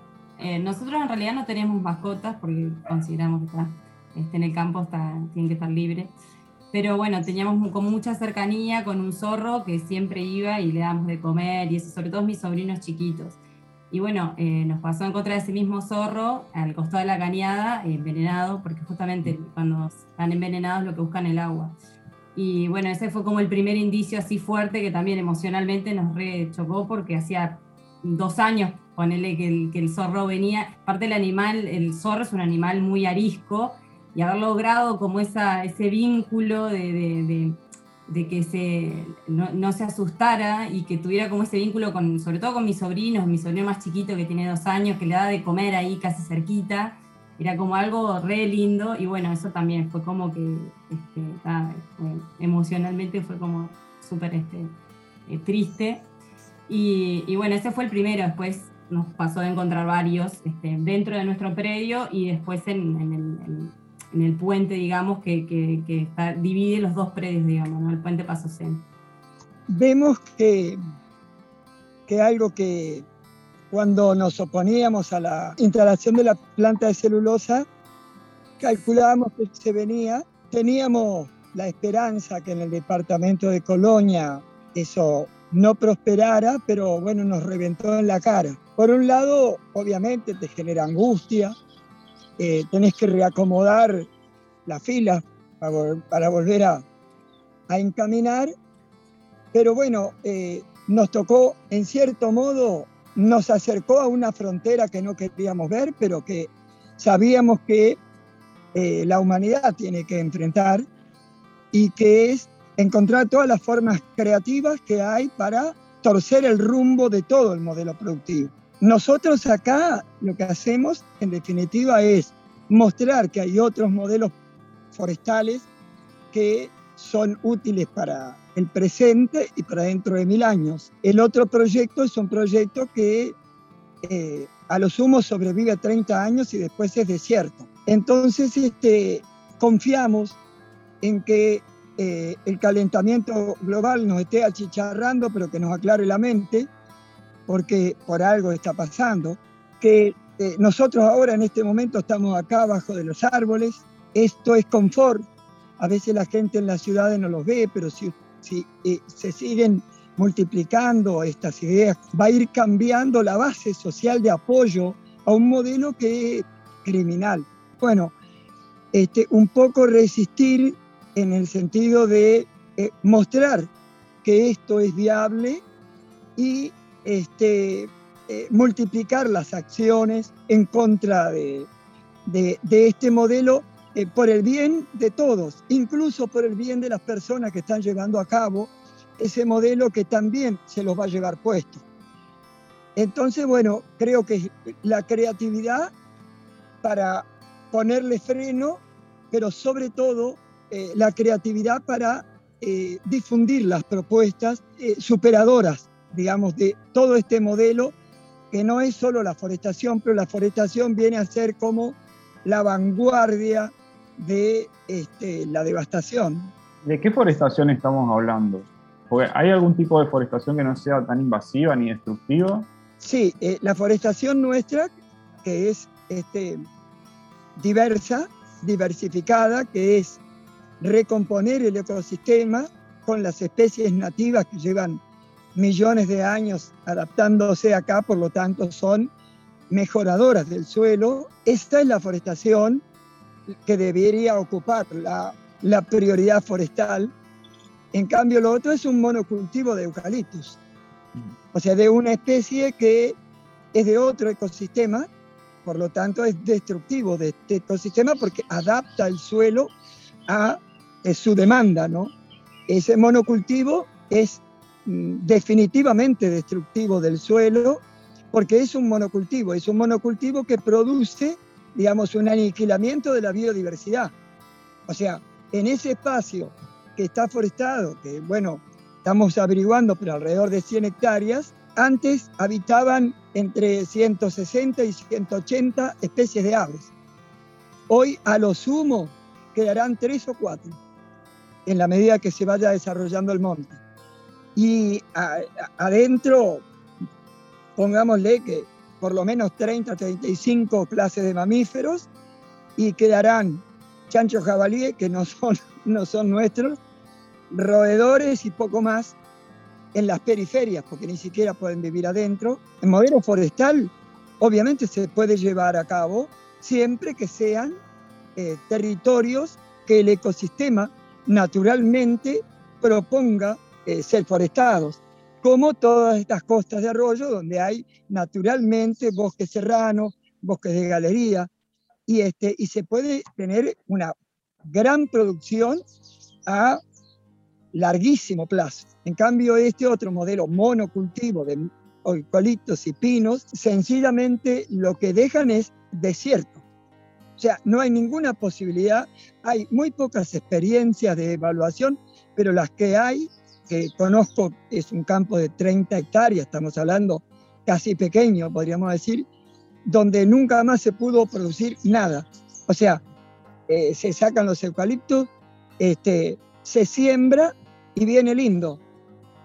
nosotros 0.60 1.00
en 1.00 1.06
realidad 1.06 1.34
no 1.34 1.44
tenemos 1.44 1.80
mascotas 1.80 2.34
porque 2.40 2.72
consideramos 2.88 3.48
que 3.48 4.20
este, 4.20 4.36
en 4.36 4.42
el 4.42 4.52
campo 4.52 4.82
está, 4.82 5.14
tiene 5.32 5.46
que 5.46 5.54
estar 5.54 5.70
libre, 5.70 6.08
pero 6.72 6.96
bueno, 6.96 7.20
teníamos 7.20 7.70
con 7.70 7.84
mucha 7.84 8.14
cercanía 8.14 8.82
con 8.82 8.98
un 9.00 9.12
zorro 9.12 9.62
que 9.62 9.78
siempre 9.78 10.22
iba 10.22 10.58
y 10.58 10.72
le 10.72 10.80
damos 10.80 11.06
de 11.06 11.20
comer 11.20 11.70
y 11.70 11.76
eso, 11.76 11.90
sobre 11.90 12.08
todo 12.08 12.22
mis 12.22 12.40
sobrinos 12.40 12.80
chiquitos. 12.80 13.34
Y 13.90 14.00
bueno, 14.00 14.32
eh, 14.38 14.64
nos 14.64 14.80
pasó 14.80 15.04
en 15.04 15.12
contra 15.12 15.34
de 15.34 15.40
ese 15.40 15.52
mismo 15.52 15.82
zorro 15.82 16.46
al 16.54 16.74
costado 16.74 17.00
de 17.00 17.04
la 17.04 17.18
cañada, 17.18 17.84
envenenado, 17.84 18.62
porque 18.62 18.80
justamente 18.80 19.38
cuando 19.52 19.88
están 19.88 20.32
envenenados 20.32 20.84
lo 20.84 20.94
que 20.94 21.02
buscan 21.02 21.26
es 21.26 21.32
el 21.32 21.40
agua. 21.40 21.72
Y 22.34 22.68
bueno, 22.68 22.88
ese 22.88 23.10
fue 23.10 23.24
como 23.24 23.40
el 23.40 23.48
primer 23.48 23.76
indicio 23.76 24.18
así 24.18 24.38
fuerte 24.38 24.80
que 24.80 24.90
también 24.90 25.18
emocionalmente 25.18 25.94
nos 25.94 26.14
re 26.14 26.50
chocó 26.50 26.86
porque 26.86 27.16
hacía 27.16 27.58
dos 28.02 28.38
años, 28.38 28.72
ponele 28.94 29.36
que 29.36 29.48
el, 29.48 29.70
que 29.70 29.78
el 29.78 29.88
zorro 29.88 30.26
venía, 30.26 30.76
parte 30.84 31.04
del 31.04 31.12
animal, 31.12 31.66
el 31.66 31.94
zorro 31.94 32.22
es 32.22 32.32
un 32.32 32.40
animal 32.40 32.82
muy 32.82 33.06
arisco 33.06 33.72
y 34.14 34.22
haber 34.22 34.40
logrado 34.40 34.98
como 34.98 35.20
esa, 35.20 35.64
ese 35.64 35.88
vínculo 35.88 36.66
de 36.66 37.52
de 38.12 38.28
que 38.28 38.42
se, 38.42 39.06
no, 39.26 39.72
se 39.72 39.84
asustara 39.84 40.68
y 40.68 40.82
que 40.82 40.98
tuviera 40.98 41.30
como 41.30 41.44
ese 41.44 41.56
vínculo 41.56 41.92
con, 41.92 42.20
sobre 42.20 42.38
todo 42.38 42.54
con 42.54 42.64
mis 42.64 42.78
sobrinos, 42.78 43.26
mi 43.26 43.38
sobrino 43.38 43.64
más 43.64 43.82
chiquito 43.82 44.16
que 44.16 44.24
tiene 44.24 44.48
dos 44.48 44.66
años, 44.66 44.98
que 44.98 45.06
le 45.06 45.14
da 45.14 45.26
de 45.26 45.42
comer 45.42 45.74
ahí 45.74 45.96
casi 45.96 46.22
cerquita, 46.22 46.98
era 47.42 47.56
como 47.56 47.74
algo 47.74 48.20
re 48.20 48.46
lindo 48.46 48.94
y 48.96 49.06
bueno, 49.06 49.32
eso 49.32 49.50
también 49.50 49.90
fue 49.90 50.02
como 50.02 50.32
que 50.32 50.58
este, 50.90 51.20
emocionalmente 52.38 53.20
fue 53.20 53.36
como 53.36 53.68
súper 54.00 54.34
este, 54.34 54.66
eh, 55.28 55.38
triste. 55.38 56.00
Y, 56.68 57.36
bueno, 57.36 57.54
ese 57.54 57.70
fue 57.70 57.84
el 57.84 57.90
primero, 57.90 58.22
después 58.22 58.70
nos 58.88 59.06
pasó 59.14 59.40
de 59.40 59.48
encontrar 59.48 59.86
varios 59.86 60.40
este, 60.44 60.76
dentro 60.78 61.16
de 61.16 61.24
nuestro 61.24 61.54
predio 61.54 62.08
y 62.10 62.28
después 62.28 62.62
en, 62.66 63.12
el 63.12 63.72
en 64.14 64.22
el 64.22 64.34
puente, 64.34 64.74
digamos, 64.74 65.22
que, 65.22 65.46
que, 65.46 66.02
está, 66.02 66.34
divide 66.34 66.80
los 66.80 66.94
dos 66.94 67.10
predios, 67.10 67.46
digamos, 67.46 67.92
el 67.92 67.98
puente 67.98 68.24
Paso. 68.24 68.48
Vemos 69.68 70.18
que, 70.36 70.78
que 72.06 72.20
algo 72.20 72.50
que 72.50 73.02
cuando 73.72 74.14
nos 74.14 74.38
oponíamos 74.38 75.14
a 75.14 75.20
la 75.20 75.54
instalación 75.56 76.14
de 76.16 76.24
la 76.24 76.34
planta 76.34 76.88
de 76.88 76.94
celulosa, 76.94 77.64
calculábamos 78.60 79.32
que 79.32 79.48
se 79.50 79.72
venía, 79.72 80.22
teníamos 80.50 81.26
la 81.54 81.68
esperanza 81.68 82.42
que 82.42 82.52
en 82.52 82.60
el 82.60 82.70
departamento 82.70 83.48
de 83.48 83.62
Colonia 83.62 84.42
eso 84.74 85.26
no 85.52 85.74
prosperara, 85.74 86.58
pero 86.66 87.00
bueno, 87.00 87.24
nos 87.24 87.42
reventó 87.44 87.98
en 87.98 88.08
la 88.08 88.20
cara. 88.20 88.54
Por 88.76 88.90
un 88.90 89.06
lado, 89.06 89.56
obviamente 89.72 90.34
te 90.34 90.48
genera 90.48 90.84
angustia, 90.84 91.54
eh, 92.38 92.64
tenés 92.70 92.92
que 92.92 93.06
reacomodar 93.06 94.06
la 94.66 94.80
fila 94.80 95.24
para, 96.10 96.28
volver 96.28 96.62
a, 96.62 96.84
encaminar. 97.70 98.50
Pero 99.54 99.74
bueno, 99.74 100.10
eh, 100.24 100.62
nos 100.88 101.10
tocó, 101.10 101.56
en 101.70 101.86
cierto 101.86 102.32
modo, 102.32 102.86
nos 103.14 103.50
acercó 103.50 104.00
a 104.00 104.06
una 104.06 104.32
frontera 104.32 104.88
que 104.88 105.02
no 105.02 105.14
queríamos 105.14 105.68
ver, 105.68 105.94
pero 105.98 106.24
que 106.24 106.48
sabíamos 106.96 107.60
que 107.66 107.98
eh, 108.74 109.04
la 109.06 109.20
humanidad 109.20 109.74
tiene 109.74 110.04
que 110.04 110.18
enfrentar 110.18 110.82
y 111.72 111.90
que 111.90 112.32
es 112.32 112.48
encontrar 112.76 113.28
todas 113.28 113.46
las 113.46 113.60
formas 113.60 114.02
creativas 114.16 114.80
que 114.80 115.02
hay 115.02 115.28
para 115.36 115.74
torcer 116.02 116.44
el 116.44 116.58
rumbo 116.58 117.08
de 117.08 117.22
todo 117.22 117.54
el 117.54 117.60
modelo 117.60 117.96
productivo. 117.96 118.50
Nosotros 118.80 119.46
acá 119.46 120.04
lo 120.20 120.36
que 120.36 120.44
hacemos, 120.44 121.04
en 121.20 121.30
definitiva, 121.30 122.02
es 122.02 122.32
mostrar 122.68 123.30
que 123.30 123.40
hay 123.40 123.58
otros 123.58 123.90
modelos 123.90 124.32
forestales 124.90 125.62
que 126.32 126.70
son 126.96 127.38
útiles 127.42 127.86
para 127.94 128.36
el 128.56 128.66
presente 128.66 129.48
y 129.56 129.62
para 129.62 129.82
dentro 129.82 130.14
de 130.16 130.26
mil 130.26 130.42
años. 130.42 130.92
El 131.02 131.20
otro 131.20 131.46
proyecto 131.46 132.04
es 132.04 132.16
un 132.16 132.28
proyecto 132.28 132.88
que 132.94 133.34
eh, 134.08 134.46
a 134.68 134.78
lo 134.78 134.88
sumo 134.88 135.22
sobrevive 135.22 135.76
30 135.76 136.22
años 136.22 136.52
y 136.54 136.58
después 136.58 136.96
es 136.96 137.08
desierto. 137.08 137.66
Entonces 137.86 138.56
este, 138.56 139.22
confiamos 139.58 140.36
en 141.00 141.22
que 141.22 141.62
eh, 141.98 142.36
el 142.46 142.58
calentamiento 142.58 143.56
global 143.62 144.06
nos 144.06 144.20
esté 144.20 144.44
achicharrando, 144.44 145.30
pero 145.30 145.50
que 145.50 145.60
nos 145.60 145.72
aclare 145.72 146.06
la 146.06 146.18
mente 146.18 146.68
porque 147.46 147.96
por 148.06 148.22
algo 148.22 148.52
está 148.52 148.72
pasando, 148.72 149.36
que 149.80 150.14
eh, 150.38 150.56
nosotros 150.58 151.04
ahora 151.04 151.34
en 151.34 151.42
este 151.42 151.62
momento 151.62 151.98
estamos 151.98 152.36
acá 152.36 152.62
abajo 152.62 152.94
de 152.94 153.04
los 153.04 153.22
árboles, 153.24 153.74
esto 154.14 154.54
es 154.54 154.64
confort, 154.66 155.22
a 155.78 155.88
veces 155.88 156.14
la 156.14 156.24
gente 156.24 156.58
en 156.58 156.66
las 156.66 156.82
ciudades 156.82 157.18
no 157.18 157.28
los 157.28 157.44
ve, 157.44 157.68
pero 157.72 157.90
si, 157.90 158.12
si 158.42 158.66
eh, 158.84 159.00
se 159.06 159.32
siguen 159.32 159.82
multiplicando 160.16 161.22
estas 161.22 161.62
ideas, 161.62 161.96
va 162.20 162.26
a 162.26 162.30
ir 162.30 162.48
cambiando 162.50 163.22
la 163.22 163.36
base 163.36 163.72
social 163.72 164.22
de 164.22 164.30
apoyo 164.30 164.94
a 165.24 165.32
un 165.32 165.48
modelo 165.48 165.92
que 165.94 166.38
es 166.38 166.44
criminal. 166.84 167.44
Bueno, 167.80 168.12
este, 168.92 169.26
un 169.30 169.48
poco 169.48 169.86
resistir 169.86 170.74
en 171.14 171.32
el 171.32 171.46
sentido 171.46 172.06
de 172.06 172.46
eh, 172.76 172.90
mostrar 173.02 173.66
que 174.24 174.50
esto 174.50 174.80
es 174.80 174.94
viable 174.94 175.62
y 176.36 176.72
este, 177.04 177.88
eh, 178.28 178.46
multiplicar 178.50 179.28
las 179.28 179.52
acciones 179.52 180.32
en 180.48 180.64
contra 180.66 181.30
de, 181.30 181.66
este 182.70 183.10
modelo 183.10 183.62
eh, 183.94 184.06
por 184.06 184.28
el 184.28 184.42
bien 184.42 184.86
de 184.94 185.10
todos, 185.10 185.64
incluso 185.68 186.26
por 186.26 186.44
el 186.44 186.54
bien 186.54 186.80
de 186.80 186.88
las 186.88 187.00
personas 187.00 187.52
que 187.52 187.60
están 187.60 187.82
llevando 187.82 188.18
a 188.18 188.24
cabo 188.24 188.68
ese 189.18 189.44
modelo 189.44 189.90
que 189.90 190.04
también 190.04 190.58
se 190.66 190.82
los 190.82 190.98
va 190.98 191.04
a 191.04 191.08
llevar 191.08 191.40
puesto. 191.40 191.78
Entonces, 192.96 193.46
bueno, 193.46 193.82
creo 193.98 194.24
que 194.24 194.50
la 194.82 195.02
creatividad 195.06 195.92
para 196.82 197.24
ponerle 197.70 198.18
freno, 198.18 198.78
pero 199.30 199.50
sobre 199.50 199.90
todo 199.90 200.36
eh, 200.70 200.92
la 200.94 201.12
creatividad 201.12 201.82
para 201.82 202.26
difundir 203.06 203.64
las 203.64 203.82
propuestas 203.82 204.62
superadoras 204.98 205.90
digamos, 206.14 206.56
de 206.56 206.76
todo 206.92 207.16
este 207.16 207.40
modelo 207.40 207.92
que 208.50 208.64
no 208.64 208.80
es 208.80 208.94
solo 208.94 209.22
la 209.22 209.34
forestación, 209.34 210.00
pero 210.00 210.14
la 210.14 210.26
forestación 210.26 210.94
viene 210.94 211.16
a 211.16 211.24
ser 211.24 211.54
como 211.54 211.94
la 212.44 212.62
vanguardia 212.62 213.72
de 214.18 214.68
este, 214.88 215.46
la 215.46 215.64
devastación. 215.64 216.52
¿De 216.84 217.00
qué 217.00 217.10
forestación 217.10 217.70
estamos 217.70 218.10
hablando? 218.10 218.62
Porque 219.08 219.30
¿Hay 219.34 219.50
algún 219.50 219.74
tipo 219.76 220.02
de 220.02 220.10
forestación 220.10 220.56
que 220.56 220.64
no 220.64 220.74
sea 220.76 221.04
tan 221.04 221.20
invasiva 221.20 221.76
ni 221.76 221.90
destructiva? 221.90 222.62
Sí, 222.98 223.34
eh, 223.40 223.58
la 223.62 223.74
forestación 223.74 224.40
nuestra, 224.40 224.88
que 225.44 225.70
es 225.70 225.88
este, 226.08 226.58
diversa, 227.62 228.28
diversificada, 228.62 229.64
que 229.64 229.98
es 229.98 230.18
recomponer 230.80 231.62
el 231.62 231.76
ecosistema 231.76 232.64
con 233.04 233.22
las 233.22 233.42
especies 233.42 233.92
nativas 233.92 234.46
que 234.46 234.58
llevan 234.58 235.00
millones 235.54 236.08
de 236.08 236.22
años 236.22 236.72
adaptándose 236.86 237.74
acá, 237.74 238.02
por 238.02 238.18
lo 238.18 238.30
tanto 238.30 238.70
son 238.72 239.10
mejoradoras 239.70 240.48
del 240.48 240.64
suelo. 240.64 241.28
Esta 241.44 241.80
es 241.80 241.86
la 241.86 242.00
forestación 242.00 242.82
que 243.66 243.76
debería 243.76 244.38
ocupar 244.38 244.86
la, 244.94 245.34
la 245.62 245.82
prioridad 245.82 246.42
forestal. 246.42 247.12
En 247.92 248.06
cambio, 248.06 248.40
lo 248.40 248.52
otro 248.52 248.72
es 248.72 248.84
un 248.84 249.00
monocultivo 249.00 249.74
de 249.74 249.84
eucaliptus, 249.84 250.58
o 251.52 251.60
sea, 251.60 251.74
de 251.74 251.88
una 251.88 252.12
especie 252.12 252.72
que 252.72 253.14
es 253.74 253.86
de 253.86 253.98
otro 253.98 254.30
ecosistema, 254.30 255.06
por 255.64 255.78
lo 255.78 255.88
tanto 255.88 256.24
es 256.24 256.42
destructivo 256.44 257.16
de 257.16 257.28
este 257.28 257.56
ecosistema 257.56 258.14
porque 258.14 258.42
adapta 258.48 259.06
el 259.06 259.18
suelo 259.18 259.68
a, 260.28 260.58
a 261.04 261.14
su 261.14 261.34
demanda, 261.34 261.88
¿no? 261.88 262.08
Ese 262.68 262.96
monocultivo 262.96 263.86
es 264.10 264.40
mm, 264.86 265.26
definitivamente 265.26 266.30
destructivo 266.30 267.00
del 267.00 267.18
suelo 267.18 267.80
porque 268.30 268.60
es 268.60 268.74
un 268.74 268.88
monocultivo, 268.88 269.52
es 269.54 269.68
un 269.68 269.76
monocultivo 269.76 270.44
que 270.44 270.56
produce, 270.56 271.36
digamos, 271.74 272.14
un 272.14 272.28
aniquilamiento 272.28 273.12
de 273.12 273.22
la 273.22 273.32
biodiversidad. 273.32 274.10
O 274.86 274.94
sea, 274.94 275.20
en 275.52 275.66
ese 275.66 275.92
espacio 275.92 276.50
que 276.96 277.04
está 277.04 277.28
forestado, 277.28 277.98
que 278.02 278.20
bueno, 278.20 278.60
estamos 278.98 279.38
averiguando, 279.38 279.94
pero 279.96 280.14
alrededor 280.14 280.50
de 280.50 280.60
100 280.60 280.84
hectáreas, 280.86 281.54
antes 281.76 282.30
habitaban 282.38 283.14
entre 283.34 283.86
160 283.86 284.84
y 284.84 284.92
180 284.92 285.96
especies 286.02 286.44
de 286.44 286.54
aves. 286.54 286.92
Hoy 287.88 288.18
a 288.24 288.38
lo 288.38 288.54
sumo 288.54 289.08
quedarán 289.54 289.96
tres 289.96 290.28
o 290.28 290.34
cuatro 290.34 290.72
en 291.66 291.78
la 291.78 291.88
medida 291.88 292.18
que 292.18 292.30
se 292.30 292.44
vaya 292.44 292.70
desarrollando 292.70 293.32
el 293.32 293.40
monte. 293.40 293.74
Y 294.54 295.02
adentro, 295.78 296.60
pongámosle 297.76 298.42
que 298.44 298.64
por 299.02 299.12
lo 299.14 299.24
menos 299.24 299.50
30, 299.56 299.96
35 299.96 300.86
clases 300.86 301.24
de 301.24 301.34
mamíferos 301.34 302.06
y 302.76 302.92
quedarán 302.92 303.60
chanchos 304.08 304.44
jabalíes, 304.44 304.94
que 304.94 305.08
no 305.08 305.24
son, 305.24 305.58
no 305.84 306.06
son 306.06 306.30
nuestros, 306.30 306.78
roedores 307.50 308.46
y 308.46 308.52
poco 308.52 308.80
más 308.80 309.16
en 309.94 310.06
las 310.06 310.20
periferias, 310.20 310.84
porque 310.88 311.08
ni 311.08 311.16
siquiera 311.16 311.52
pueden 311.52 311.82
vivir 311.82 312.06
adentro. 312.06 312.60
El 312.80 312.90
modelo 312.90 313.20
forestal 313.20 313.90
obviamente 314.38 314.86
se 314.86 315.08
puede 315.08 315.36
llevar 315.36 315.76
a 315.76 315.84
cabo 315.84 316.28
siempre 316.60 317.16
que 317.16 317.26
sean 317.26 317.74
eh, 318.36 318.56
territorios 318.68 319.58
que 319.84 319.98
el 319.98 320.10
ecosistema 320.10 320.88
naturalmente 321.26 322.40
proponga 322.80 323.58
eh, 323.84 324.00
ser 324.04 324.24
forestados, 324.24 325.00
como 325.42 325.74
todas 325.74 326.18
estas 326.18 326.42
costas 326.44 326.82
de 326.82 326.88
arroyo 326.88 327.28
donde 327.28 327.60
hay 327.60 327.84
naturalmente 328.08 329.10
bosques 329.10 329.50
serranos, 329.50 330.16
bosques 330.40 330.72
de 330.72 330.88
galería, 330.88 331.48
y, 332.06 332.20
este, 332.20 332.54
y 332.56 332.66
se 332.66 332.84
puede 332.84 333.22
tener 333.36 333.76
una 333.88 334.12
gran 334.64 335.08
producción 335.08 335.80
a 336.46 336.78
larguísimo 337.72 338.46
plazo. 338.46 338.86
En 339.04 339.14
cambio, 339.14 339.56
este 339.56 339.86
otro 339.86 340.12
modelo 340.12 340.46
monocultivo 340.46 341.44
de 341.44 341.58
eucaliptos 342.04 342.86
y 342.86 342.92
pinos, 342.92 343.46
sencillamente 343.52 344.66
lo 344.70 344.94
que 344.94 345.12
dejan 345.12 345.50
es 345.50 345.72
desierto. 345.92 346.60
O 347.34 347.38
sea, 347.38 347.58
no 347.64 347.80
hay 347.80 347.90
ninguna 347.90 348.34
posibilidad, 348.34 349.08
hay 349.42 349.66
muy 349.70 349.90
pocas 349.90 350.34
experiencias 350.34 351.16
de 351.16 351.32
evaluación, 351.32 351.98
pero 352.36 352.52
las 352.52 352.70
que 352.70 352.96
hay, 352.96 353.28
que 353.72 353.88
conozco, 353.96 354.52
es 354.70 354.92
un 354.92 355.02
campo 355.02 355.38
de 355.38 355.48
30 355.48 355.96
hectáreas, 355.96 356.44
estamos 356.44 356.76
hablando 356.76 357.22
casi 357.64 357.94
pequeño, 357.94 358.52
podríamos 358.52 358.92
decir, 358.92 359.26
donde 359.86 360.26
nunca 360.26 360.62
más 360.62 360.82
se 360.82 360.92
pudo 360.92 361.24
producir 361.24 361.78
nada. 361.82 362.26
O 362.68 362.74
sea, 362.74 363.02
eh, 363.68 363.94
se 363.94 364.12
sacan 364.12 364.44
los 364.44 364.62
eucaliptos, 364.62 365.26
este, 365.78 366.38
se 366.62 366.84
siembra 366.84 367.54
y 367.94 368.04
viene 368.04 368.34
lindo. 368.34 368.78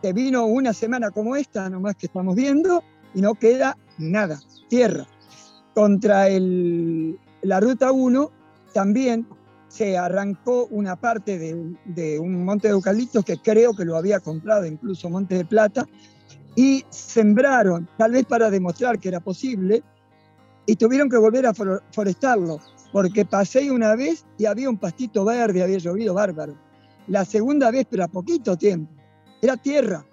Te 0.01 0.11
vino 0.11 0.45
una 0.45 0.73
semana 0.73 1.09
como 1.09 1.37
esta, 1.37 1.69
nomás 1.69 1.95
que 1.95 2.07
estamos 2.07 2.35
viendo, 2.35 2.83
y 3.13 3.21
no 3.21 3.33
queda 3.33 3.77
nada, 3.97 4.41
tierra. 4.67 5.07
Contra 5.73 6.25
la 7.43 7.59
ruta 7.61 7.93
1 7.93 8.31
también 8.73 9.25
se 9.67 9.97
arrancó 9.97 10.65
una 10.67 10.95
parte 10.95 11.37
de, 11.37 11.75
de, 11.85 12.19
un 12.19 12.45
monte 12.45 12.67
de 12.67 12.73
eucaliptos 12.73 13.25
que 13.25 13.37
creo 13.37 13.75
que 13.75 13.85
lo 13.85 13.97
había 13.97 14.19
comprado 14.19 14.65
incluso 14.65 15.09
Monte 15.09 15.35
de 15.35 15.45
Plata, 15.45 15.87
y 16.55 16.83
sembraron, 16.89 17.87
tal 17.97 18.13
vez 18.13 18.25
para 18.25 18.49
demostrar 18.49 18.99
que 18.99 19.09
era 19.09 19.19
posible, 19.19 19.83
y 20.65 20.75
tuvieron 20.75 21.09
que 21.09 21.17
volver 21.17 21.45
a 21.45 21.53
forestarlo, 21.53 22.59
porque 22.91 23.25
pasé 23.25 23.69
una 23.71 23.95
vez 23.95 24.25
y 24.37 24.45
había 24.45 24.69
un 24.69 24.77
pastito 24.77 25.23
verde, 25.23 25.61
había 25.61 25.77
llovido 25.77 26.13
bárbaro 26.13 26.67
la 27.07 27.25
segunda 27.25 27.71
vez, 27.71 27.87
pero 27.89 28.03
a 28.03 28.07
poquito 28.07 28.57
tiempo. 28.57 28.91
Era 29.41 29.57
tierra, 29.57 30.05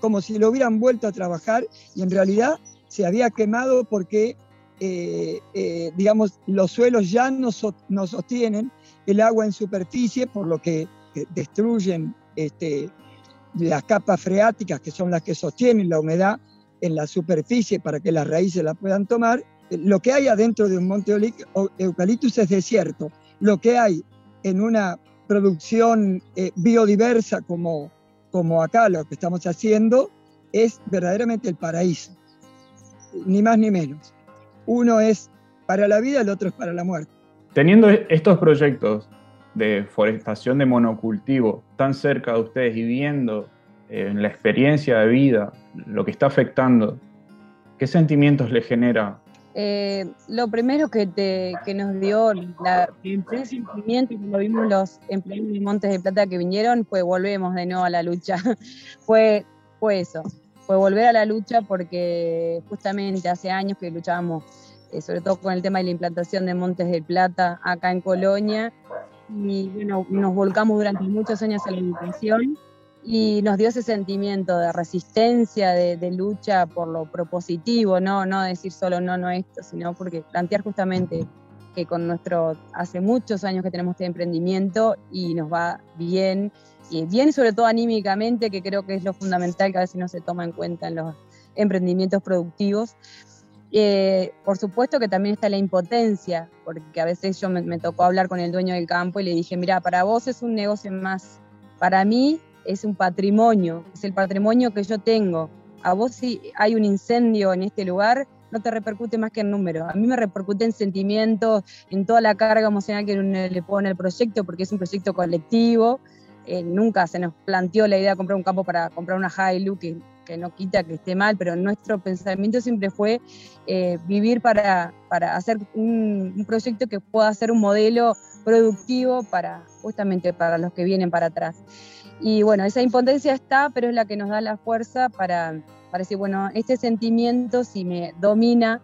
como 0.00 0.20
si 0.20 0.38
lo 0.38 0.48
hubieran 0.48 0.80
vuelto 0.80 1.06
a 1.06 1.12
trabajar 1.12 1.66
y 1.94 2.02
en 2.02 2.10
realidad 2.10 2.58
se 2.88 3.06
había 3.06 3.30
quemado 3.30 3.84
porque, 3.84 4.36
eh, 4.80 5.40
eh, 5.54 5.92
digamos, 5.96 6.40
los 6.46 6.70
suelos 6.70 7.10
ya 7.10 7.30
no, 7.30 7.50
no, 7.88 8.06
sostienen 8.06 8.72
el 9.08 9.22
agua 9.22 9.46
en 9.46 9.52
superficie, 9.52 10.26
por 10.26 10.46
lo 10.46 10.60
que 10.60 10.86
destruyen 11.34 12.14
este, 12.36 12.90
las 13.54 13.82
capas 13.84 14.20
freáticas, 14.20 14.80
que 14.80 14.90
son 14.90 15.10
las 15.10 15.22
que 15.22 15.34
sostienen 15.34 15.88
la 15.88 15.98
humedad 15.98 16.38
en 16.82 16.94
la 16.94 17.06
superficie 17.06 17.80
para 17.80 18.00
que 18.00 18.12
las 18.12 18.28
raíces 18.28 18.62
la 18.62 18.74
puedan 18.74 19.06
tomar. 19.06 19.42
Lo 19.70 20.00
que 20.00 20.12
hay 20.12 20.28
adentro 20.28 20.68
de 20.68 20.76
un 20.76 20.86
monte 20.86 21.16
eucaliptus 21.78 22.36
es 22.36 22.50
desierto. 22.50 23.10
Lo 23.40 23.58
que 23.58 23.78
hay 23.78 24.04
en 24.42 24.60
una 24.60 24.98
producción 25.26 26.22
eh, 26.36 26.50
biodiversa 26.56 27.40
como, 27.40 27.90
como 28.30 28.62
acá 28.62 28.90
lo 28.90 29.06
que 29.06 29.14
estamos 29.14 29.46
haciendo 29.46 30.10
es 30.52 30.82
verdaderamente 30.84 31.48
el 31.48 31.56
paraíso, 31.56 32.12
ni 33.24 33.42
más 33.42 33.56
ni 33.56 33.70
menos. 33.70 34.12
Uno 34.66 35.00
es 35.00 35.30
para 35.66 35.88
la 35.88 35.98
vida, 36.00 36.20
el 36.20 36.28
otro 36.28 36.48
es 36.48 36.54
para 36.54 36.74
la 36.74 36.84
muerte. 36.84 37.17
Teniendo 37.58 37.90
estos 37.90 38.38
proyectos 38.38 39.08
de 39.54 39.84
forestación 39.90 40.58
de 40.58 40.66
monocultivo 40.66 41.64
tan 41.74 41.92
cerca 41.92 42.34
de 42.34 42.42
ustedes 42.42 42.76
y 42.76 42.84
viendo 42.84 43.48
en 43.88 44.16
eh, 44.16 44.20
la 44.20 44.28
experiencia 44.28 45.00
de 45.00 45.08
vida 45.08 45.52
lo 45.74 46.04
que 46.04 46.12
está 46.12 46.26
afectando, 46.26 47.00
¿qué 47.76 47.88
sentimientos 47.88 48.52
le 48.52 48.62
genera 48.62 49.18
eh, 49.56 50.06
lo 50.28 50.46
primero 50.46 50.88
que, 50.88 51.08
te, 51.08 51.54
que 51.64 51.74
nos 51.74 51.98
dio 51.98 52.30
el 52.30 52.54
primer 53.02 53.44
sentimiento 53.44 54.14
cuando 54.14 54.38
vimos 54.38 54.68
los 54.68 55.00
empleados 55.08 55.52
de 55.52 55.60
Montes 55.60 55.90
de 55.90 55.98
Plata 55.98 56.28
que 56.28 56.38
vinieron 56.38 56.84
fue 56.84 57.02
volvemos 57.02 57.56
de 57.56 57.66
nuevo 57.66 57.82
a 57.82 57.90
la 57.90 58.04
lucha. 58.04 58.36
fue, 59.00 59.44
fue 59.80 59.98
eso, 59.98 60.22
fue 60.60 60.76
volver 60.76 61.06
a 61.06 61.12
la 61.12 61.24
lucha 61.24 61.62
porque 61.62 62.62
justamente 62.68 63.28
hace 63.28 63.50
años 63.50 63.78
que 63.78 63.90
luchábamos, 63.90 64.44
sobre 65.00 65.20
todo 65.20 65.36
con 65.36 65.52
el 65.52 65.62
tema 65.62 65.78
de 65.78 65.84
la 65.84 65.90
implantación 65.90 66.46
de 66.46 66.54
Montes 66.54 66.90
de 66.90 67.02
Plata 67.02 67.60
acá 67.62 67.90
en 67.90 68.00
Colonia, 68.00 68.72
y 69.28 69.68
bueno, 69.68 70.06
nos 70.08 70.34
volcamos 70.34 70.78
durante 70.78 71.04
muchos 71.04 71.42
años 71.42 71.62
en 71.66 71.74
la 71.74 71.80
educación 71.80 72.58
y 73.04 73.40
nos 73.42 73.56
dio 73.56 73.68
ese 73.68 73.82
sentimiento 73.82 74.58
de 74.58 74.72
resistencia, 74.72 75.70
de, 75.72 76.10
lucha 76.10 76.66
por 76.66 76.88
lo 76.88 77.10
propositivo, 77.10 78.00
¿no? 78.00 78.26
no 78.26 78.42
decir 78.42 78.72
solo 78.72 79.00
no, 79.00 79.16
no 79.16 79.30
esto, 79.30 79.62
sino 79.62 79.94
porque 79.94 80.22
plantear 80.22 80.62
justamente 80.62 81.26
que 81.74 81.86
con 81.86 82.06
nuestro, 82.06 82.56
hace 82.72 83.00
muchos 83.00 83.44
años 83.44 83.62
que 83.62 83.70
tenemos 83.70 83.92
este 83.92 84.06
emprendimiento 84.06 84.96
y 85.12 85.34
nos 85.34 85.52
va 85.52 85.80
bien, 85.96 86.50
y 86.90 87.04
bien 87.04 87.32
sobre 87.32 87.52
todo 87.52 87.66
anímicamente, 87.66 88.50
que 88.50 88.62
creo 88.62 88.84
que 88.84 88.94
es 88.94 89.04
lo 89.04 89.12
fundamental 89.12 89.70
que 89.70 89.78
a 89.78 89.82
veces 89.82 89.96
no 89.96 90.08
se 90.08 90.20
toma 90.20 90.44
en 90.44 90.52
cuenta 90.52 90.88
en 90.88 90.96
los 90.96 91.14
emprendimientos 91.54 92.22
productivos. 92.22 92.96
Eh, 93.70 94.32
por 94.44 94.56
supuesto 94.56 94.98
que 94.98 95.08
también 95.08 95.34
está 95.34 95.48
la 95.48 95.58
impotencia, 95.58 96.48
porque 96.64 97.00
a 97.00 97.04
veces 97.04 97.40
yo 97.40 97.50
me, 97.50 97.78
tocó 97.78 98.04
hablar 98.04 98.28
con 98.28 98.40
el 98.40 98.50
dueño 98.50 98.74
del 98.74 98.86
campo 98.86 99.20
y 99.20 99.24
le 99.24 99.34
dije, 99.34 99.56
mira, 99.56 99.80
para 99.80 100.04
vos 100.04 100.26
es 100.26 100.42
un 100.42 100.54
negocio 100.54 100.90
más, 100.90 101.40
para 101.78 102.04
mí 102.04 102.40
es 102.64 102.84
un 102.84 102.94
patrimonio, 102.94 103.84
es 103.94 104.04
el 104.04 104.12
patrimonio 104.14 104.72
que 104.72 104.82
yo 104.82 104.98
tengo. 104.98 105.50
A 105.82 105.92
vos 105.92 106.12
si 106.12 106.40
hay 106.56 106.74
un 106.74 106.84
incendio 106.84 107.52
en 107.52 107.62
este 107.62 107.84
lugar, 107.84 108.26
no 108.50 108.60
te 108.60 108.70
repercute 108.70 109.18
más 109.18 109.30
que 109.30 109.40
en 109.40 109.50
números. 109.50 109.88
A 109.88 109.94
mí 109.94 110.06
me 110.06 110.16
repercute 110.16 110.64
en 110.64 110.72
sentimientos, 110.72 111.62
en 111.90 112.06
toda 112.06 112.20
la 112.20 112.34
carga 112.34 112.66
emocional 112.66 113.04
que 113.04 113.18
uno 113.18 113.46
le 113.48 113.62
pone 113.62 113.90
al 113.90 113.96
proyecto, 113.96 114.44
porque 114.44 114.62
es 114.62 114.72
un 114.72 114.78
proyecto 114.78 115.12
colectivo. 115.12 116.00
Eh, 116.46 116.62
nunca 116.62 117.06
se 117.06 117.18
nos 117.18 117.34
planteó 117.44 117.86
la 117.86 117.98
idea 117.98 118.12
de 118.12 118.16
comprar 118.16 118.36
un 118.36 118.42
campo 118.42 118.64
para 118.64 118.88
comprar 118.88 119.18
una 119.18 119.30
Hilux, 119.52 119.78
que, 119.78 119.98
que 120.28 120.36
no 120.36 120.54
quita 120.54 120.84
que 120.84 120.94
esté 120.94 121.16
mal, 121.16 121.36
pero 121.38 121.56
nuestro 121.56 121.98
pensamiento 121.98 122.60
siempre 122.60 122.90
fue 122.90 123.20
eh, 123.66 123.98
vivir 124.06 124.42
para, 124.42 124.92
para 125.08 125.34
hacer 125.34 125.58
un, 125.74 126.44
proyecto 126.46 126.86
que 126.86 127.00
pueda 127.00 127.32
ser 127.32 127.50
un 127.50 127.60
modelo 127.60 128.14
productivo 128.44 129.22
para 129.22 129.64
justamente 129.80 130.34
para 130.34 130.58
los 130.58 130.72
que 130.74 130.84
vienen 130.84 131.10
para 131.10 131.26
atrás. 131.26 131.56
Y 132.20 132.42
bueno, 132.42 132.64
esa 132.64 132.82
impotencia 132.82 133.32
está, 133.32 133.70
pero 133.70 133.88
es 133.88 133.94
la 133.94 134.04
que 134.04 134.16
nos 134.16 134.28
da 134.28 134.40
la 134.42 134.58
fuerza 134.58 135.08
para, 135.08 135.62
para 135.90 136.02
decir, 136.02 136.18
bueno, 136.18 136.50
este 136.52 136.76
sentimiento 136.76 137.64
si 137.64 137.86
me 137.86 138.12
domina, 138.20 138.82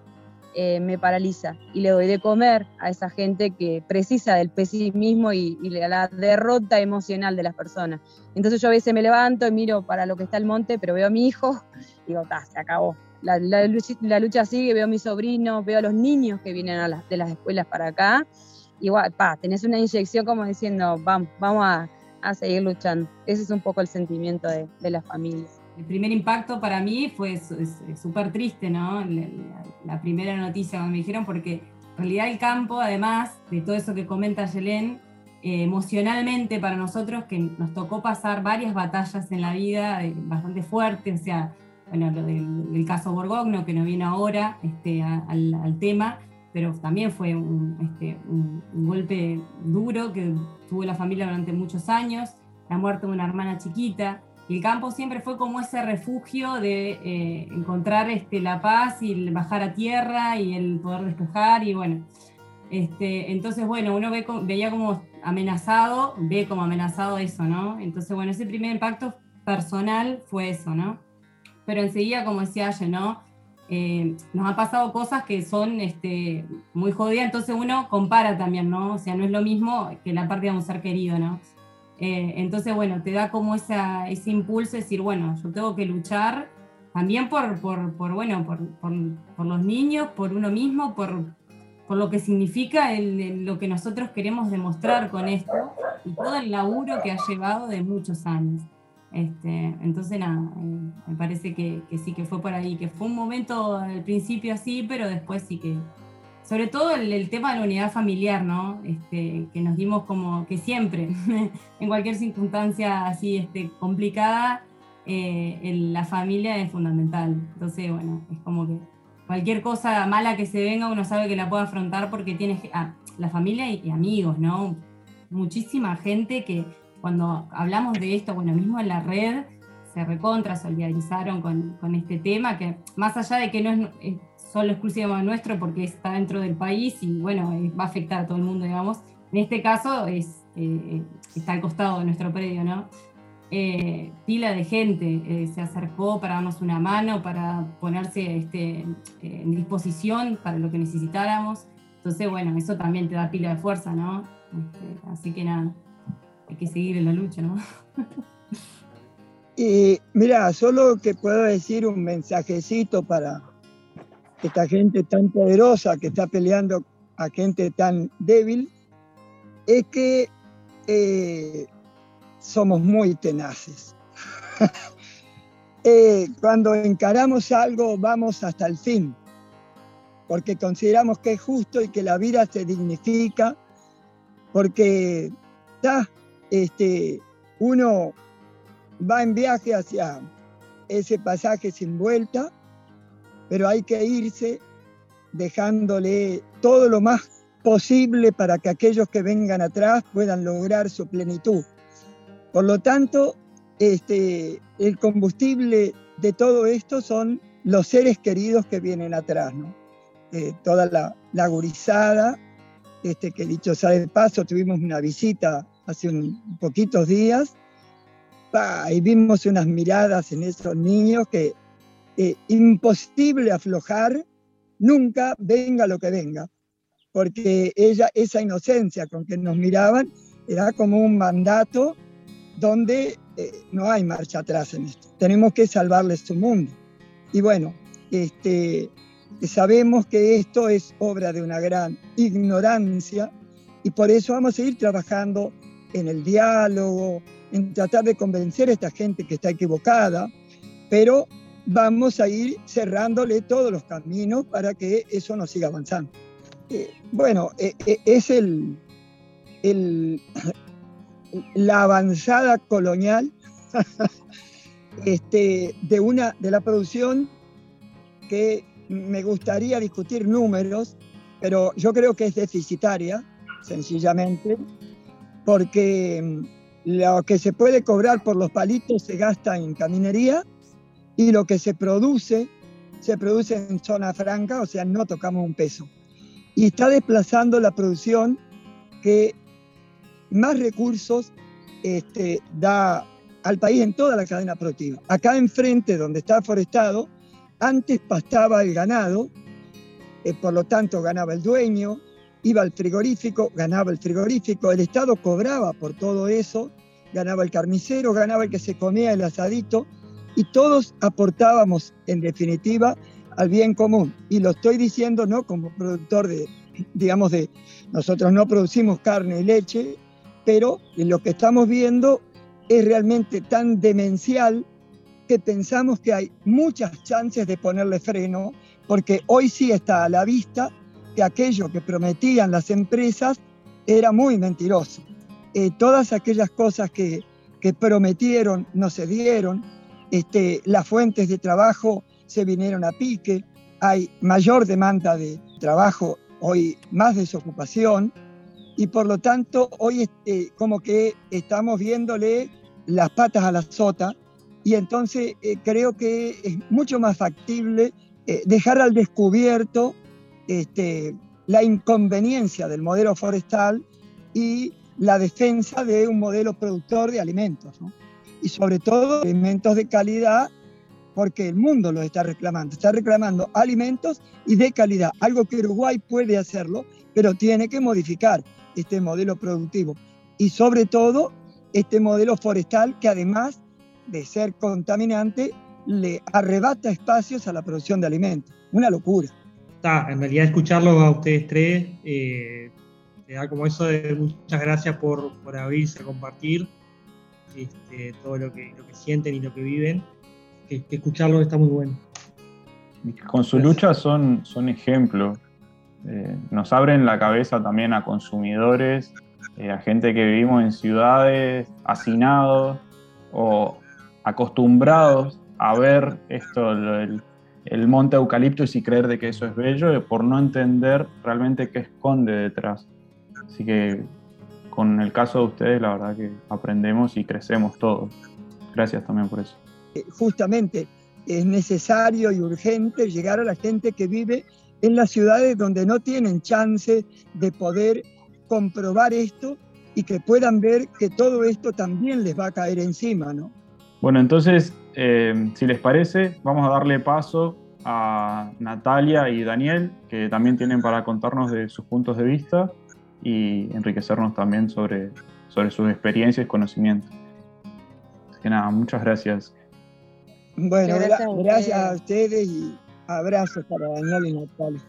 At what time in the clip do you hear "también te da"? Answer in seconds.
152.77-153.33